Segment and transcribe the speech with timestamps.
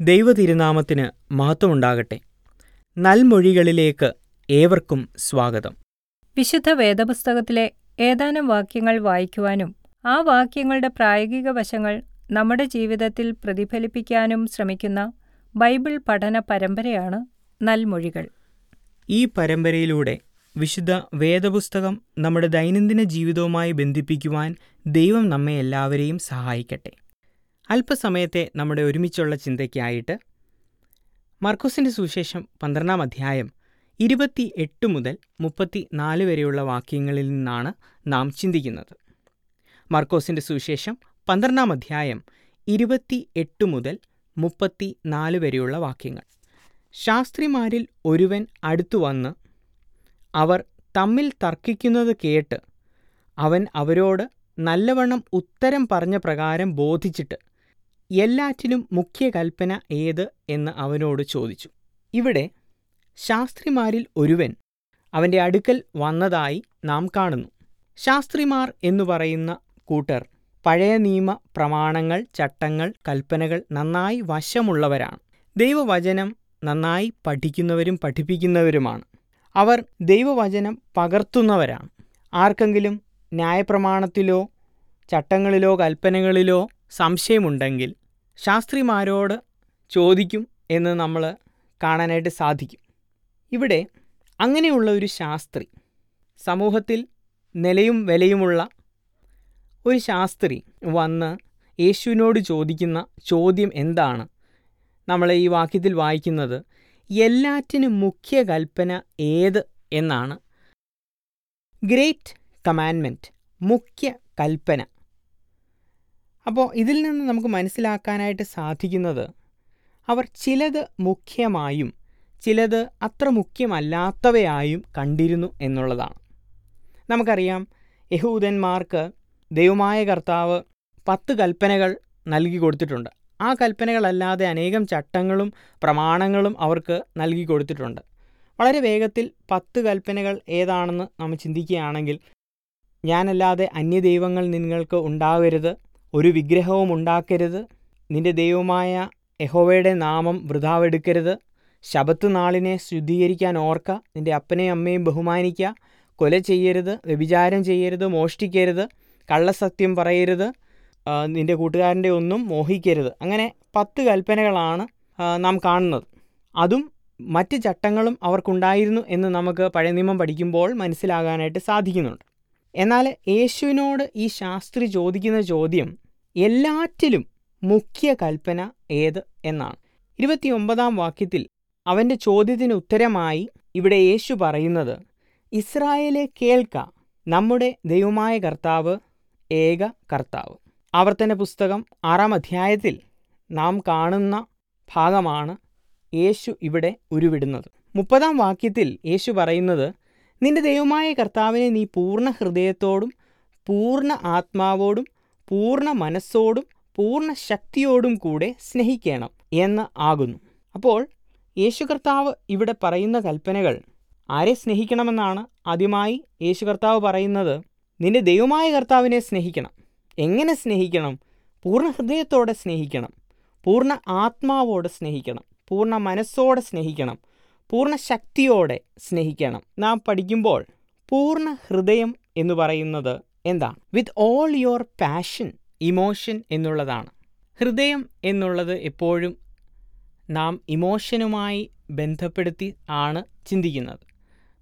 [0.00, 2.20] ദൈവതിരുനാമത്തിന് മഹത്വമുണ്ടാകട്ടെ.
[2.98, 4.14] നൽമൊഴികളിലേക്ക്
[4.50, 5.76] ഏവർക്കും സ്വാഗതം.
[6.36, 9.76] വിശുദ്ധ വേദപുസ്തകത്തിലെ ഏതാനും വാക്യങ്ങൾ വായിക്കുവാനും
[10.06, 15.12] ആ വാക്യങ്ങളുടെ പ്രായോഗിക വശങ്ങൾ നമ്മുടെ ജീവിതത്തിൽ പ്രതിഫലിപ്പിക്കാനും ശ്രമിക്കുന്ന
[15.56, 17.26] ബൈബിൾ പഠന പരമ്പരയാണ്
[17.62, 18.28] നൽമൊഴികൾ.
[19.10, 20.18] ഈ പരമ്പരയിലൂടെ
[20.56, 24.56] വിശുദ്ധ വേദപുസ്തകം നമ്മുടെ ദൈനംദിന ജീവിതവുമായി ബന്ധിപ്പിക്കുവാൻ
[24.86, 27.03] ദൈവം നമ്മെ എല്ലാവരെയും സഹായിക്കട്ടെ.
[27.70, 30.18] അല്പസമയത്തെ നമ്മുടെ ഒരുമിച്ചുള്ള ചിന്തയ്ക്കായിട്ട്
[31.42, 33.52] മർക്കോസിന്റെ സുവിശേഷം പന്ത്രണ്ടാം അധ്യായം
[34.00, 37.72] ഇരുപത്തി എട്ട് മുതൽ മുപ്പത്തി നാല് വരെയുള്ള വാക്യങ്ങളിൽ നിന്നാണ്
[38.06, 38.94] നാം ചിന്തിക്കുന്നത്.
[39.92, 42.24] മർക്കോസിന്റെ സുവിശേഷം പന്ത്രണ്ടാം അധ്യായം
[42.68, 43.98] ഇരുപത്തി എട്ട് മുതൽ
[44.38, 46.22] മുപ്പത്തി നാല് വരെയുള്ള വാക്യങ്ങൾ.
[46.92, 49.34] ശാസ്ത്രിമാരിൽ ഒരുവൻ അടുത്തു വന്ന്
[50.34, 50.64] അവർ
[50.96, 52.60] തമ്മിൽ തർക്കിക്കുന്നത് കേട്ട്
[53.38, 57.53] അവൻ അവരോട് നല്ലവണ്ണം ഉത്തരം പറഞ്ഞ പ്രകാരം ബോധിച്ചിട്ട്
[58.20, 61.68] എല്ലാറ്റിലും മുഖ്യ കൽപ്പന ഏത് എന്ന് അവനോട് ചോദിച്ചു.
[62.14, 62.50] ഇവിടെ
[63.16, 64.54] ശാസ്ത്രിമാരിൽ ഒരുവൻ
[65.14, 67.48] അവന്റെ അടുക്കൽ വന്നതായി നാം കാണുന്നു.
[67.96, 70.28] ശാസ്ത്രിമാർ എന്നു പറയുന്ന കൂട്ടർ
[70.66, 75.18] പഴയ നിയമ പ്രമാണങ്ങൾ ചട്ടങ്ങൾ കൽപ്പനകൾ നന്നായി വശമുള്ളവരാണ്.
[75.56, 79.02] ദൈവവചനം നന്നായി പഠിക്കുന്നവരും പഠിപ്പിക്കുന്നവരുമാണ്.
[79.54, 81.88] അവർ ദൈവവചനം പകർത്തുന്നവരാണ്.
[82.34, 83.00] ആർക്കെങ്കിലും
[83.32, 84.50] ന്യായപ്രമാണത്തിലോ
[85.10, 87.94] ചട്ടങ്ങളിലോ കൽപ്പനകളിലോ സംശയമുണ്ടെങ്കിൽ
[88.36, 89.42] ശാസ്ത്രിമാരോട്
[89.90, 91.36] ചോദിക്കും എന്ന് നമ്മൾ
[91.82, 92.80] കാണാനായിട്ട് സാധിക്കും.
[93.52, 93.86] ഇവിടെ
[94.40, 95.68] അങ്ങനെയുള്ള ഒരു ശാസ്ത്രി
[96.38, 97.08] സമൂഹത്തിൽ
[97.56, 98.68] നിലയും വിലയുമുള്ള
[99.86, 101.36] ഒരു ശാസ്ത്രി വന്ന്
[101.80, 104.28] യേശുവിനോട് ചോദിക്കുന്ന ചോദ്യം എന്താണ്?
[105.08, 106.64] നമ്മൾ ഈ വാക്യത്തിൽ വായിക്കുന്നത്
[107.10, 110.38] എല്ലാറ്റിനും മുഖ്യ കൽപ്പന ഏത് എന്നാണ്.
[111.82, 112.34] ഗ്രേറ്റ്
[112.68, 114.82] കമാൻമെന്റ് മുഖ്യ കൽപ്പന.
[116.46, 119.24] അപ്പോൾ ഇതിൽ നിന്ന് നമുക്ക് മനസ്സിലാക്കാനായിട്ട് സാധിക്കുന്നത്
[120.08, 121.90] അവർ ചിലത് മുഖ്യമായും
[122.42, 126.18] ചിലത് അത്ര മുഖ്യമല്ലാത്തവയായും കണ്ടിരുന്നു എന്നുള്ളതാണ്.
[127.10, 127.66] നമുക്കറിയാം
[128.12, 129.02] യഹൂദന്മാർക്ക്
[129.52, 130.62] ദൈവമായ കർത്താവ്
[131.08, 131.90] പത്ത് കൽപ്പനകൾ
[132.28, 133.10] നൽകി കൊടുത്തിട്ടുണ്ട്.
[133.40, 135.52] ആ കൽപ്പനകളല്ലാതെ അനേകം ചട്ടങ്ങളും
[135.82, 138.00] പ്രമാണങ്ങളും അവർക്ക് നൽകി കൊടുത്തിട്ടുണ്ട്.
[138.60, 142.20] വളരെ വേഗത്തിൽ പത്ത് കൽപ്പനകൾ ഏതാണെന്ന് നമ്മൾ ചിന്തിക്കുകയാണെങ്കിൽ
[143.04, 145.72] ഞാനല്ലാതെ അന്യദൈവങ്ങൾ നിങ്ങൾക്ക് ഉണ്ടാകരുത്
[146.14, 147.66] ഒരു വിഗ്രഹവും ഉണ്ടാക്കരുത്.
[148.10, 149.08] നിന്റെ ദൈവമായ
[149.40, 151.38] യഹോവയുടെ നാമം വൃഥാവെടുക്കരുത്.
[151.82, 153.90] ശബത്ത് നാളിനെ ശുദ്ധീകരിക്കാൻ ഓർക്ക.
[153.90, 155.74] നിന്റെ അപ്പനെയും അമ്മയും ബഹുമാനിക്കുക
[156.18, 158.88] കൊല ചെയ്യരുത് വ്യഭിചാരം ചെയ്യരുത് മോഷ്ടിക്കരുത്
[159.30, 160.52] കള്ളസത്യം പറയരുത്
[161.26, 163.12] നിന്റെ കൂട്ടുകാരന്റെ ഒന്നും മോഹിക്കരുത്.
[163.22, 164.86] അങ്ങനെ പത്ത് കൽപ്പനകളാണ്
[165.44, 166.02] നാം കാണുന്നത്.
[166.56, 172.24] അതും മറ്റ് ചട്ടങ്ങളും അവർക്കുണ്ടായിരുന്നു എന്ന് നമുക്ക് പഴയ നിയമം പഠിക്കുമ്പോൾ മനസ്സിലാകാനായിട്ട് സാധിക്കുന്നുണ്ട്.
[172.74, 176.03] എന്നാൽ യേശുവിനോട് ഈ ശാസ്ത്രി ചോദിക്കുന്ന ചോദ്യം
[176.36, 177.26] എല്ലാറ്റിലും
[177.62, 179.76] മുഖ്യ കൽപ്പന ഏത് എന്നാണ്.
[180.18, 181.46] ഇരുപത്തിയൊമ്പതാം വാക്യത്തിൽ
[181.86, 184.98] അവന്റെ ചോദ്യത്തിന് ഉത്തരമായി ഇവിടെ യേശു പറയുന്നത്
[185.52, 186.86] ഇസ്രായേലെ കേൾക്ക
[187.28, 188.96] നമ്മുടെ ദൈവമായ കർത്താവ്
[189.52, 190.56] ഏക കർത്താവ്.
[190.94, 193.00] ആവർത്തന പുസ്തകം ആറാം അധ്യായത്തിൽ
[193.50, 194.46] നാം കാണുന്ന
[194.94, 195.56] ഭാഗമാണ്
[196.14, 197.64] യേശു ഇവിടെ ഉരുവിടുന്നത്.
[197.96, 199.94] മുപ്പതാം വാക്യത്തിൽ യേശു പറയുന്നത്
[200.42, 203.12] നിന്റെ ദൈവമായ കർത്താവിനെ നീ പൂർണ ഹൃദയത്തോടും
[203.66, 205.06] പൂർണ ആത്മാവോടും
[205.48, 206.64] പൂർണ മനസ്സോടും
[206.96, 210.38] പൂർണ ശക്തിയോടും കൂടെ സ്നേഹിക്കണം എന്ന് ആകുന്നു.
[210.74, 211.06] അപ്പോൾ
[211.58, 213.82] യേശു കർത്താവ് ഇവിടെ പറയുന്ന കൽപ്പനകൾ
[214.30, 217.64] ആരെ സ്നേഹിക്കണമെന്നാണ് ആദ്യമായി യേശു കർത്താവ് പറയുന്നത്?
[218.00, 219.70] നിന്റെ ദൈവമായ കർത്താവിനെ സ്നേഹിക്കണം.
[220.18, 221.18] എങ്ങനെ സ്നേഹിക്കണം?
[221.62, 223.10] പൂർണ ഹൃദയത്തോടെ സ്നേഹിക്കണം.
[223.64, 225.44] പൂർണ ആത്മാവോടെ സ്നേഹിക്കണം.
[225.68, 227.18] പൂർണ മനസ്സോടെ സ്നേഹിക്കണം.
[227.70, 229.62] പൂർണ ശക്തിയോടെ സ്നേഹിക്കണം.
[229.78, 230.64] നാം പഠിക്കുമ്പോൾ
[231.08, 237.06] പൂർണ ഹൃദയം എന്ന് പറയുന്നത് എന്താണ് with all your passion emotion എന്നുള്ളതാണ്.
[237.60, 239.38] ഹൃദയം എന്നുള്ളത് എപ്പോഴും
[240.30, 243.98] നാം ഇമോഷനുമായി ബന്ധപ്പെടുത്തി ആണ് ചിന്തിക്കുന്നത്.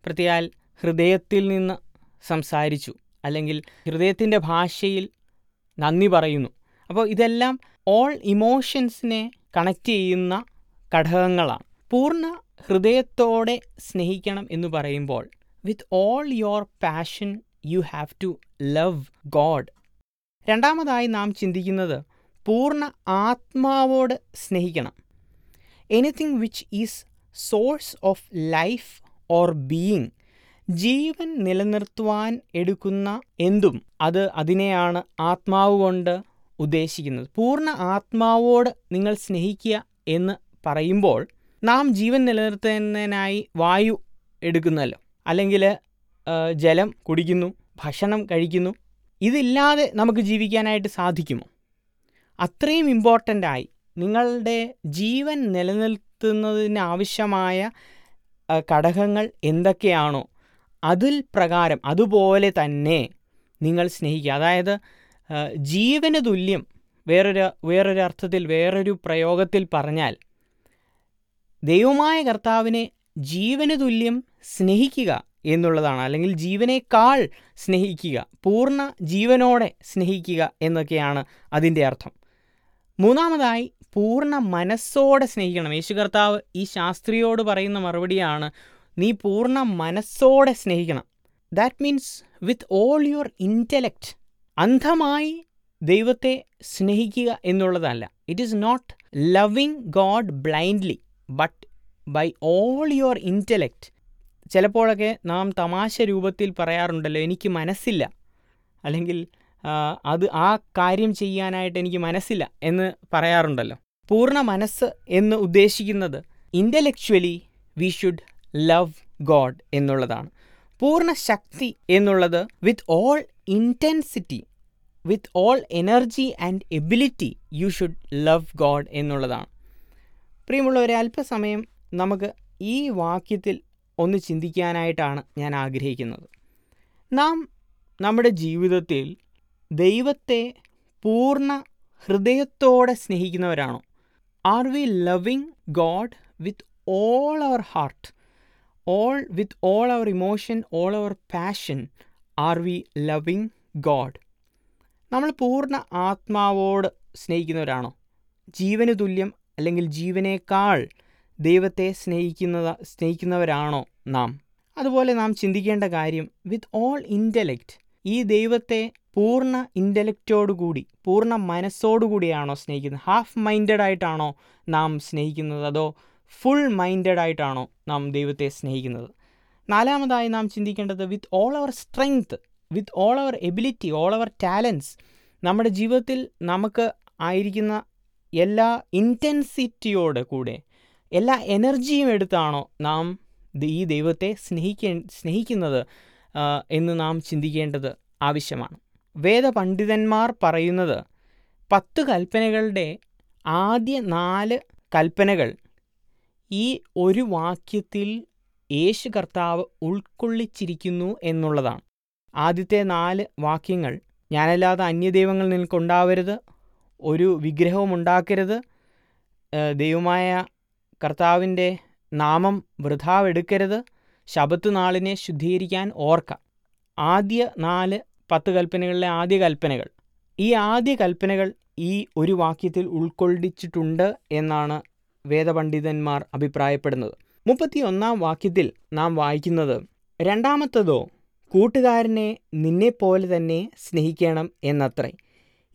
[0.04, 0.50] പ്രത്യാൽ
[0.80, 1.74] ഹൃദയത്തിൽ നിന്ന്
[2.26, 2.94] സംസാരിച്ചു
[3.24, 5.08] അല്ലെങ്കിൽ ഹൃദയത്തിന്റെ ഭാഷയിൽ
[5.78, 6.48] നന്ദി പറയുന്നു.
[6.90, 10.44] അപ്പോൾ ഇതെല്ലാം ഓൾ ഇമോഷൻസിനെ കണക്റ്റ് ചെയ്യുന്ന
[10.94, 11.62] ഘടകങ്ങളാണ്.
[11.90, 15.30] പൂർണ ഹൃദയത്തോടെ സ്നേഹിക്കണം എന്ന് പറയുമ്പോൾ
[15.64, 19.66] with all your passion you have to love God
[20.48, 22.04] രണ്ടാമതായി നാം ചിന്തിക്കുന്നത്
[22.46, 24.92] പൂർണ ആത്മാവോട് സ്നേഹിക്കണം.
[25.90, 30.08] Anything which is source of life or being
[30.70, 36.22] ജീവൻ നിലനിർത്തുവാൻ എടുക്കുന്ന എന്തും അത് അതിനെയാണ് ആത്മാവ് കൊണ്ട്
[36.58, 37.28] ഉദ്ദേശിക്കുന്നത്.
[37.34, 40.32] പൂർണ ആത്മാവോട് നിങ്ങൾ സ്നേഹിക്കുക എന്ന്
[40.66, 41.26] പറയുമ്പോൾ
[41.64, 44.02] നാം ജീവൻ നിലനിർത്തുന്നതിനായി വായു
[44.42, 44.98] എടുക്കുന്നല്ലോ.
[45.26, 45.78] അല്ലെങ്കിൽ
[46.52, 47.54] ജലം കുടിക്കുന്നു
[47.84, 48.74] ഭക്ഷണം കഴിക്കുന്നു.
[49.20, 51.46] ഇതില്ലാതെ നമുക്ക് ജീവിക്കാനായിട്ട് സാധിക്കുമോ?
[52.40, 57.70] അത്രയും ഇമ്പോർട്ടന്റായി നിങ്ങളുടെ ജീവൻ നിലനിർത്തുന്നതിനാവശ്യമായ
[58.72, 60.28] ഘടകങ്ങൾ എന്തൊക്കെയാണോ
[60.84, 63.08] അതിൽ പ്രകാരം അതുപോലെ തന്നെ
[63.62, 64.32] നിങ്ങൾ സ്നേഹിക്കുക.
[64.32, 64.78] അതായത്
[65.56, 66.66] ജീവന് തുല്യം
[67.06, 70.16] വേറൊരു വേറൊരു അർത്ഥത്തിൽ വേറൊരു പ്രയോഗത്തിൽ പറഞ്ഞാൽ
[71.64, 76.00] ദൈവമായ കർത്താവിനെ ജീവന് തുല്യം സ്നേഹിക്കുക എന്നുള്ളതാണ്.
[76.00, 82.12] അല്ലെങ്കിൽ ജീവനേക്കാൾ സ്നേഹിക്കുക പൂർണ ജീവനോടെ സ്നേഹിക്കുക എന്നൊക്കെയാണ് അതിന്റെ അർത്ഥം.
[83.00, 85.72] മൂന്നാമതായി പൂർണ മനസ്സോടെ സ്നേഹിക്കണം.
[85.72, 88.50] യേശു കർത്താവ് ഈ ശാസ്ത്രിയോട് പറയുന്ന മറുപടിയാണ്
[88.98, 91.04] നീ പൂർണ മനസ്സോടെ സ്നേഹിക്കണം.
[91.52, 94.16] That means with all your intellect
[94.58, 95.46] അന്ധമായി
[95.82, 98.10] ദൈവത്തെ സ്നേഹിക്കുക എന്നുള്ളതല്ല.
[98.28, 101.00] It is not loving God blindly
[101.30, 101.66] but
[102.08, 103.91] by all your intellect
[104.52, 108.10] ചിലപ്പോഴൊക്കെ നാം തമാശ രൂപത്തിൽ പറയാറുണ്ടല്ലോ എനിക്ക് മനസ്സില്ല.
[108.84, 109.26] അല്ലെങ്കിൽ
[110.04, 113.76] അത് ആ കാര്യം ചെയ്യാനായിട്ട് എനിക്ക് മനസ്സില്ല എന്ന് പറയാറുണ്ടല്ലോ.
[114.08, 116.18] പൂർണ മനസ്സ് എന്ന് ഉദ്ദേശിക്കുന്നത്
[116.54, 117.42] intellectually
[117.78, 118.24] we should
[118.56, 120.30] love God എന്നുള്ളതാണ്.
[120.80, 124.40] പൂർണ ശക്തി എന്നുള്ളത് with all intensity
[125.06, 129.46] with all energy and ability you should love God എന്നുള്ളതാണ്.
[130.48, 133.60] പ്രിയമുള്ളവരെ അല്പസമയം നമുക്ക് ഈ വാക്യത്തിൽ
[134.02, 136.26] ഒന്ന് ചിന്തിക്കാനായിട്ടാണ് ഞാൻ ആഗ്രഹിക്കുന്നത്.
[137.12, 137.36] നാം
[138.00, 139.06] നമ്മുടെ ജീവിതത്തിൽ
[139.70, 140.42] ദൈവത്തെ
[141.04, 141.50] പൂർണ
[142.06, 143.78] ഹൃദയത്തോടെ സ്നേഹിക്കുന്നവരാണോ?
[144.44, 148.08] Are we loving God with all our heart
[148.86, 151.80] all with all our emotion all our passion
[152.38, 154.18] are we loving God
[155.12, 155.76] നമ്മൾ പൂർണ
[156.06, 157.90] ആത്മാവോട് സ്നേഹിക്കുന്നവരാണോ?
[158.48, 160.78] ജീവന് തുല്യം അല്ലെങ്കിൽ ജീവനേക്കാൾ
[161.42, 164.40] ദൈവത്തെ സ്നേഹിക്കുന്നത് സ്നേഹിക്കുന്നവരാണോ നാം?
[164.78, 167.74] അതുപോലെ നാം ചിന്തിക്കേണ്ട കാര്യം വിത്ത് ഓൾ ഇന്റലക്റ്റ്
[168.06, 173.00] ഈ ദൈവത്തെ പൂർണ ഇന്റലക്റ്റോടുകൂടി പൂർണ മനസ്സോടുകൂടിയാണോ സ്നേഹിക്കുന്നത്?
[173.04, 174.34] ഹാഫ് മൈൻഡഡ് ആയിട്ടാണോ
[174.68, 175.66] നാം സ്നേഹിക്കുന്നത്?
[175.66, 175.94] അതോ
[176.40, 179.10] ഫുൾ മൈൻഡഡ് ആയിട്ടാണോ നാം ദൈവത്തെ സ്നേഹിക്കുന്നത്?
[179.70, 182.38] നാലാമതായി നാം ചിന്തിക്കേണ്ടത് with all our strength
[182.72, 184.96] with all our ability all our talents
[185.44, 187.82] നമ്മുടെ ജീവിതത്തിൽ നമുക്ക് ആയിരിക്കുന്ന
[188.34, 190.62] എല്ലാ ഇന്റൻസിറ്റിയോട് കൂടെ
[191.12, 193.18] എല്ലാ എനർജിയും എടുത്താണോ നാം
[193.64, 195.86] ഈ ദൈവത്തെ സ്നേഹിക്കേ സ്നേഹിക്കുന്നത്
[196.70, 198.76] എന്ന് നാം ചിന്തിക്കേണ്ടത് ആവശ്യമാണ്.
[199.16, 201.04] വേദപണ്ഡിതന്മാർ പറയുന്നത്
[201.72, 202.98] പത്ത് കൽപ്പനകളുടെ
[203.46, 204.58] ആദ്യ നാല്
[204.94, 205.56] കൽപ്പനകൾ
[206.50, 208.26] ഈ ഒരു വാക്യത്തിൽ
[208.72, 211.80] യേശു കർത്താവ് ഉൾക്കൊള്ളിച്ചിരിക്കുന്നു എന്നുള്ളതാണ്.
[212.34, 214.00] ആദ്യത്തെ നാല് വാക്യങ്ങൾ
[214.32, 216.38] ഞാനല്ലാതെ അന്യദൈവങ്ങൾ നിനക്കുണ്ടാവരുത്
[217.00, 218.62] ഒരു വിഗ്രഹവും ഉണ്ടാക്കരുത്
[219.74, 220.44] ദൈവമായ
[221.04, 221.78] കർത്താവിന്റെ
[222.12, 223.84] നാമം വൃഥാവെടുക്കരുത്.
[224.26, 226.34] ശബത്ത് നാളിനെ ശുദ്ധീകരിക്കാൻ ഓർക്ക.
[226.98, 228.00] ആദ്യ നാല്
[228.30, 229.88] പത്ത് കൽപ്പനകളിലെ ആദ്യ കൽപ്പനകൾ.
[230.38, 234.82] ഈ ആദ്യ കൽപ്പനകൾ ഈ ഒരു വാക്യത്തിൽ ഉൾക്കൊള്ളിച്ചിട്ടുണ്ട് എന്നാണ്
[235.26, 237.12] വേദപണ്ഡിതന്മാർ അഭിപ്രായപ്പെടുന്നത്.
[237.48, 239.82] മുപ്പത്തി ഒന്നാം വാക്യത്തിൽ നാം വായിക്കുന്നത്
[240.22, 241.08] രണ്ടാമത്തതോ
[241.48, 245.12] കൂട്ടുകാരനെ നിന്നെപ്പോലെ തന്നെ സ്നേഹിക്കണം എന്നത്രേ.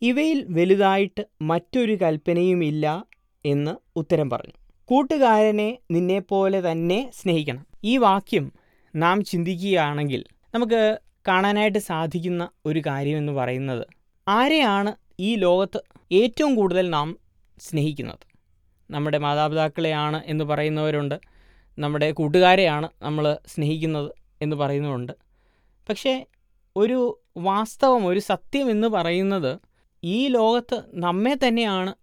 [0.01, 3.05] ഇവയിൽ വലുതായിട്ട് മറ്റൊരു കൽപ്പനയുമില്ല
[3.45, 4.66] എന്ന് ഉത്തരം പറഞ്ഞു.
[4.89, 7.65] കൂട്ടുകാരനെ നിന്നെപ്പോലെ തന്നെ സ്നേഹിക്കണം.
[7.83, 8.51] ഈ വാക്യം
[8.95, 10.25] നാം ചിന്തിക്കുകയാണെങ്കിൽ
[10.55, 13.87] നമുക്ക് കാണാനായിട്ട് സാധിക്കുന്ന ഒരു കാര്യമെന്ന് പറയുന്നത്
[14.27, 15.79] ആരെയാണ് ഈ ലോകത്ത്
[16.11, 17.17] ഏറ്റവും കൂടുതൽ നാം
[17.59, 18.23] സ്നേഹിക്കുന്നത്?
[18.91, 21.19] നമ്മുടെ മാതാപിതാക്കളെയാണ് എന്ന് പറയുന്നവരുണ്ട്.
[21.79, 25.13] നമ്മുടെ കൂട്ടുകാരെയാണ് നമ്മൾ സ്നേഹിക്കുന്നത് എന്ന് പറയുന്നുണ്ട്
[25.89, 26.25] പക്ഷേ
[26.75, 29.59] ഒരു വാസ്തവം ഒരു സത്യം എന്ന് പറയുന്നത്
[30.03, 31.93] ഈ ലോകത്ത് നമ്മെ തന്നെയാണ്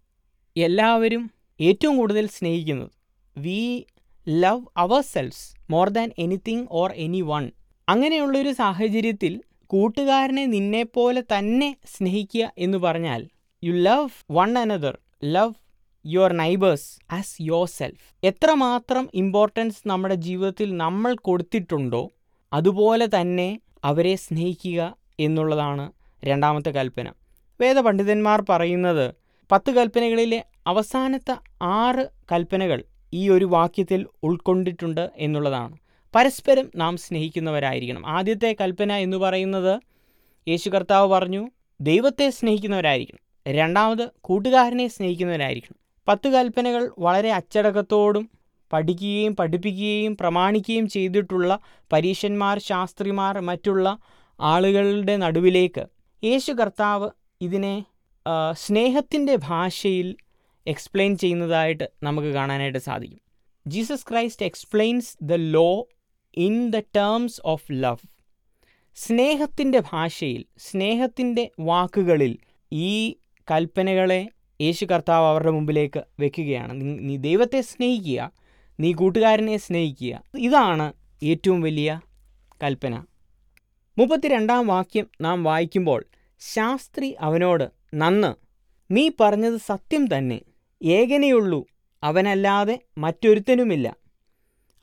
[0.57, 2.91] എല്ലാവരും ഏറ്റവും കൂടുതൽ സ്നേഹിക്കുന്നത്.
[3.37, 3.85] We
[4.27, 4.65] love
[5.01, 7.51] ourselves more than anything or anyone
[7.87, 9.33] അങ്ങനെയുള്ളൊരു സാഹചര്യത്തിൽ
[9.65, 13.21] കൂട്ടുകാരനെ നിന്നെപ്പോലെ തന്നെ സ്നേഹിക്കുക എന്ന് പറഞ്ഞാൽ
[13.63, 15.53] you love one another love
[16.05, 22.11] your neighbours as yourself എത്രമാത്രം ഇമ്പോർട്ടൻസ് നമ്മുടെ ജീവിതത്തിൽ നമ്മൾ കൊടുത്തിട്ടുണ്ടോ
[22.53, 24.81] അതുപോലെ തന്നെ അവരെ സ്നേഹിക്കുക
[25.19, 25.85] എന്നുള്ളതാണ്
[26.23, 27.07] രണ്ടാമത്തെ കൽപ്പന.
[27.59, 29.15] വേദപണ്ഡിതന്മാർ പറയുന്നത്
[29.51, 35.77] പത്ത് കൽപ്പനകളിലെ അവസാനത്തെ ആറ് കൽപ്പനകൾ ഈ ഒരു വാക്യത്തിൽ ഉൾക്കൊണ്ടിട്ടുണ്ട് എന്നുള്ളതാണ്.
[36.15, 38.07] പരസ്പരം നാം സ്നേഹിക്കുന്നവരായിരിക്കണം.
[38.07, 39.81] ആദ്യത്തെ കൽപ്പന എന്ന് പറയുന്നത്
[40.47, 41.49] യേശു കർത്താവ് പറഞ്ഞു
[41.81, 43.53] ദൈവത്തെ സ്നേഹിക്കുന്നവരായിരിക്കണം.
[43.55, 45.79] രണ്ടാമത് കൂട്ടുകാരനെ സ്നേഹിക്കുന്നവരായിരിക്കണം.
[46.07, 48.29] പത്ത് കൽപ്പനകൾ വളരെ അച്ചടക്കത്തോടും
[48.73, 51.59] പഠിക്കുകയും പഠിപ്പിക്കുകയും പ്രമാണിക്കുകയും ചെയ്തിട്ടുള്ള
[51.93, 53.97] പരീശന്മാർ ശാസ്ത്രിമാർ മറ്റുള്ള
[54.39, 55.85] ആളുകളുടെ നടുവിലേക്ക്
[56.23, 57.09] യേശു കർത്താവ്
[57.41, 57.85] ഇതിനെ
[58.51, 60.15] സ്നേഹത്തിന്റെ ഭാഷയിൽ
[60.67, 63.19] എക്സ്പ്ലെയിൻ ചെയ്യുന്നതായിട്ട് നമുക്ക് കാണാനായിട്ട് സാധിക്കും.
[63.67, 65.87] Jesus Christ explains the law
[66.37, 68.07] in the terms of love
[68.95, 72.37] സ്നേഹത്തിന്റെ ഭാഷയിൽ സ്നേഹത്തിന്റെ വാക്കുകളിൽ
[72.71, 73.15] ഈ
[73.51, 74.29] കൽപ്പനകളെ
[74.61, 76.73] യേശു കർത്താവ് അവരുടെ മുമ്പിലേക്ക് വെക്കുകയാണ്.
[77.09, 78.31] നീ ദൈവത്തെ സ്നേഹിക്കുക
[78.79, 80.23] നീ കൂട്ടുകാരനെ സ്നേഹിക്കുക.
[80.37, 80.93] ഇതാണ്
[81.23, 81.99] ഏറ്റവും വലിയ
[82.63, 83.05] കൽപ്പന.
[83.97, 86.05] മുപ്പത്തിരണ്ടാം വാക്യം നാം വായിക്കുമ്പോൾ
[86.39, 88.33] ശാസ്ത്രി അവനോട് നന്ന്
[88.93, 90.41] നീ പറഞ്ഞത് സത്യം തന്നെ.
[90.85, 91.65] ഏകനെയുള്ളൂ.
[92.03, 93.95] അവനല്ലാതെ മറ്റൊരുത്തനുമില്ല.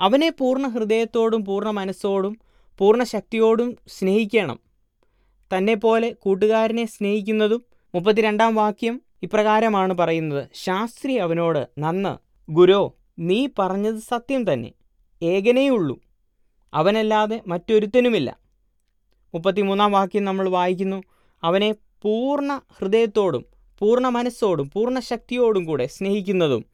[0.01, 2.37] അവനെ പൂർണ ഹൃദയത്തോടും പൂർണ മനസ്സോടും
[2.79, 4.59] പൂർണ ശക്തിയോടും സ്നേഹിക്കണം.
[5.57, 10.49] തന്നെ പോലെ കൂട്ടുകാരനെ സ്നേഹിക്കുന്നതും മുപ്പത്തിരണ്ടാം വാക്യം ഇപ്രകാരമാണ് പറയുന്നത്.
[10.55, 12.17] ശാസ്ത്രി അവനോട് നന്ന്
[12.51, 14.73] ഗുരോ നീ പറഞ്ഞത് സത്യം തന്നെ.
[15.23, 16.01] ഏകനേയുള്ളൂ.
[16.75, 18.39] അവനല്ലാതെ മറ്റൊരുത്തനുമില്ല.
[19.35, 21.03] മുപ്പത്തിമൂന്നാം വാക്യം നമ്മൾ വായിക്കുന്നു.
[21.43, 23.52] അവനെ പൂർണ ഹൃദയത്തോടും
[23.83, 26.65] പൂർണ മനസ്സോടും പൂർണ ശക്തിയോടും കൂടെ സ്നേഹിക്കുന്നതും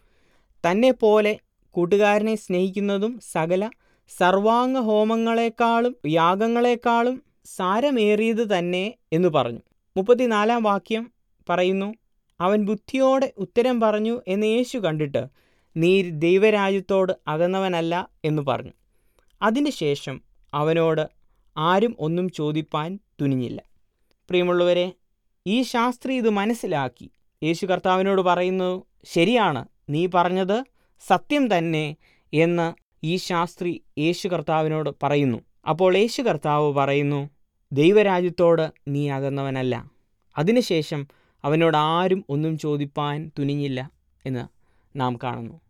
[0.70, 1.38] തന്നെ പോലെ
[1.70, 3.70] കൂട്ടുകാരനെ സ്നേഹിക്കുന്നതും സകല
[4.18, 9.60] സർവാംഗ ഹോമങ്ങളെക്കാളും യാഗങ്ങളെക്കാളും സാരമേറിയത് തന്നെ എന്ന് പറഞ്ഞു.
[9.96, 11.10] മുപ്പത്തിനാലാം വാക്യം
[11.48, 11.94] പറയുന്നു
[12.40, 15.26] അവൻ ബുദ്ധിയോടെ ഉത്തരം പറഞ്ഞു എന്ന് യേശു കണ്ടിട്ട്
[15.76, 18.72] നീ ദൈവരാജ്യത്തോട് അകന്നവനല്ല എന്ന് പറഞ്ഞു.
[19.42, 20.22] അതിന് ശേഷം
[20.54, 21.08] അവനോട്
[21.56, 23.62] ആരും ഒന്നും ചോദിപ്പാൻ തുനിഞ്ഞില്ല.
[24.28, 24.92] പ്രിയമുള്ളവരെ
[25.46, 27.10] ഈ ശാസ്ത്രി ഇത് മനസ്സിലാക്കി.
[27.42, 30.64] യേശു കർത്താവിനോട് പറയുന്നു ശരിയാണ് നീ പറഞ്ഞത്
[31.06, 31.96] സത്യം തന്നെ
[32.34, 35.38] എന്ന് ഈ ശാസ്ത്രി യേശു കർത്താവിനോട് പറയുന്നു.
[35.68, 37.30] അപ്പോൾ യേശു കർത്താവ് പറയുന്നു
[37.72, 39.90] ദൈവരാജ്യത്തോട് നീ അകന്നവനല്ല.
[40.38, 41.06] അതിനുശേഷം
[41.44, 43.90] അവനോട് ആരും ഒന്നും ചോദിപ്പാൻ തുനിഞ്ഞില്ല
[44.26, 44.48] എന്ന്
[44.98, 45.60] നാം കാണുന്നു.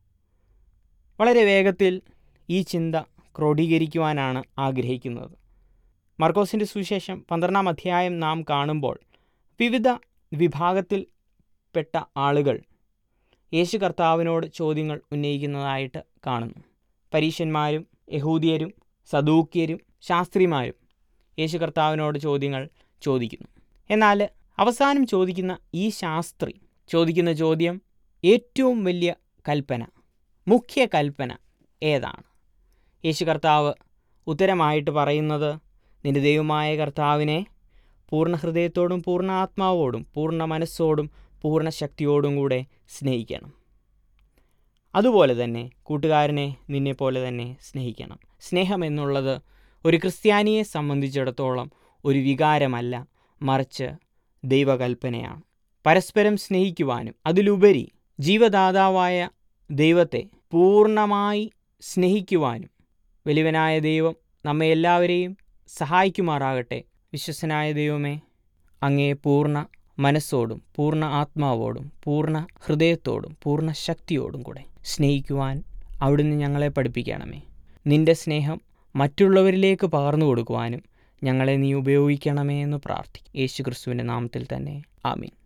[1.20, 2.02] വളരെ വേഗത്തിൽ
[2.50, 2.94] ഈ ചിന്ത
[3.38, 5.38] ക്രോഡീകരിക്കുവാനാണ് ആഗ്രഹിക്കുന്നത്.
[6.20, 9.00] മർക്കോസിന്റെ സുവിശേഷം പന്ത്രണ്ടാം അധ്യായം നാം കാണുമ്പോൾ
[9.60, 9.88] വിവിധ
[10.32, 12.60] വിഭാഗത്തിൽപ്പെട്ട ആളുകൾ
[13.54, 16.64] യേശു കർത്താവിനോട് ചോദ്യങ്ങൾ ഉന്നയിക്കുന്നതായിട്ട് കാണുന്നു.
[17.14, 18.74] പരീശന്മാരും യഹൂദിയരും
[19.06, 20.74] സദൂക്യരും ശാസ്ത്രിമാരും
[21.38, 22.68] യേശു കർത്താവിനോട് ചോദ്യങ്ങൾ
[23.02, 23.48] ചോദിക്കുന്നു.
[23.90, 27.82] എന്നാൽ അവസാനം ചോദിക്കുന്ന ഈ ശാസ്ത്രി ചോദിക്കുന്ന ചോദ്യം
[28.24, 29.14] ഏറ്റവും വലിയ
[29.48, 29.86] കൽപ്പന
[30.48, 31.36] മുഖ്യ കൽപ്പന
[31.82, 32.22] ഏതാണ്?
[33.06, 33.72] യേശു കർത്താവ്
[34.26, 35.60] ഉത്തരമായിട്ട് പറയുന്നത്
[36.04, 37.46] നിന്റെ ദൈവമായ കർത്താവിനെ
[38.08, 41.10] പൂർണ ഹൃദയത്തോടും പൂർണ ആത്മാവോടും പൂർണ മനസ്സോടും
[41.42, 43.52] പൂർണ ശക്തിയോടും കൂടെ സ്നേഹിക്കണം.
[44.94, 48.18] അതുപോലെ തന്നെ കൂട്ടുകാരനെ നിന്നെപ്പോലെ തന്നെ സ്നേഹിക്കണം.
[48.40, 49.40] സ്നേഹം എന്നുള്ളത്
[49.84, 51.70] ഒരു ക്രിസ്ത്യാനിയെ സംബന്ധിച്ചിടത്തോളം
[52.04, 53.06] ഒരു വികാരമല്ല
[53.42, 53.90] മറിച്ച്
[54.44, 55.42] ദൈവകൽപ്പനയാണ്.
[55.86, 59.28] പരസ്പരം സ്നേഹിക്കുവാനും അതിലുപരി ജീവദാതാവായ
[59.70, 61.50] ദൈവത്തെ പൂർണമായി
[61.80, 62.70] സ്നേഹിക്കുവാനും
[63.26, 65.36] വലിയവനായ ദൈവം നമ്മെ എല്ലാവരെയും
[65.68, 68.20] സഹായിക്കുമാറാകട്ടെ വിശ്വസനായ ദൈവമേ
[68.82, 69.66] അങ്ങേ പൂർണ
[69.98, 75.62] മനസ്സോടും പൂർണ ആത്മാവോടും പൂർണ ഹൃദയത്തോടും പൂർണ ശക്തിയോടും കൂടെ സ്നേഹിക്കുവാൻ
[76.02, 77.40] അവിടുന്ന് ഞങ്ങളെ പഠിപ്പിക്കണമേ.
[77.86, 78.60] നിന്റെ സ്നേഹം
[78.96, 80.82] മറ്റുള്ളവരിലേക്ക് പകർന്നു കൊടുക്കുവാനും
[81.22, 84.82] ഞങ്ങളെ നീ ഉപയോഗിക്കണമേ എന്ന് പ്രാർത്ഥിക്കും യേശു ക്രിസ്തുവിന്റെ നാമത്തിൽ തന്നെ.
[85.06, 85.37] ആമീൻ.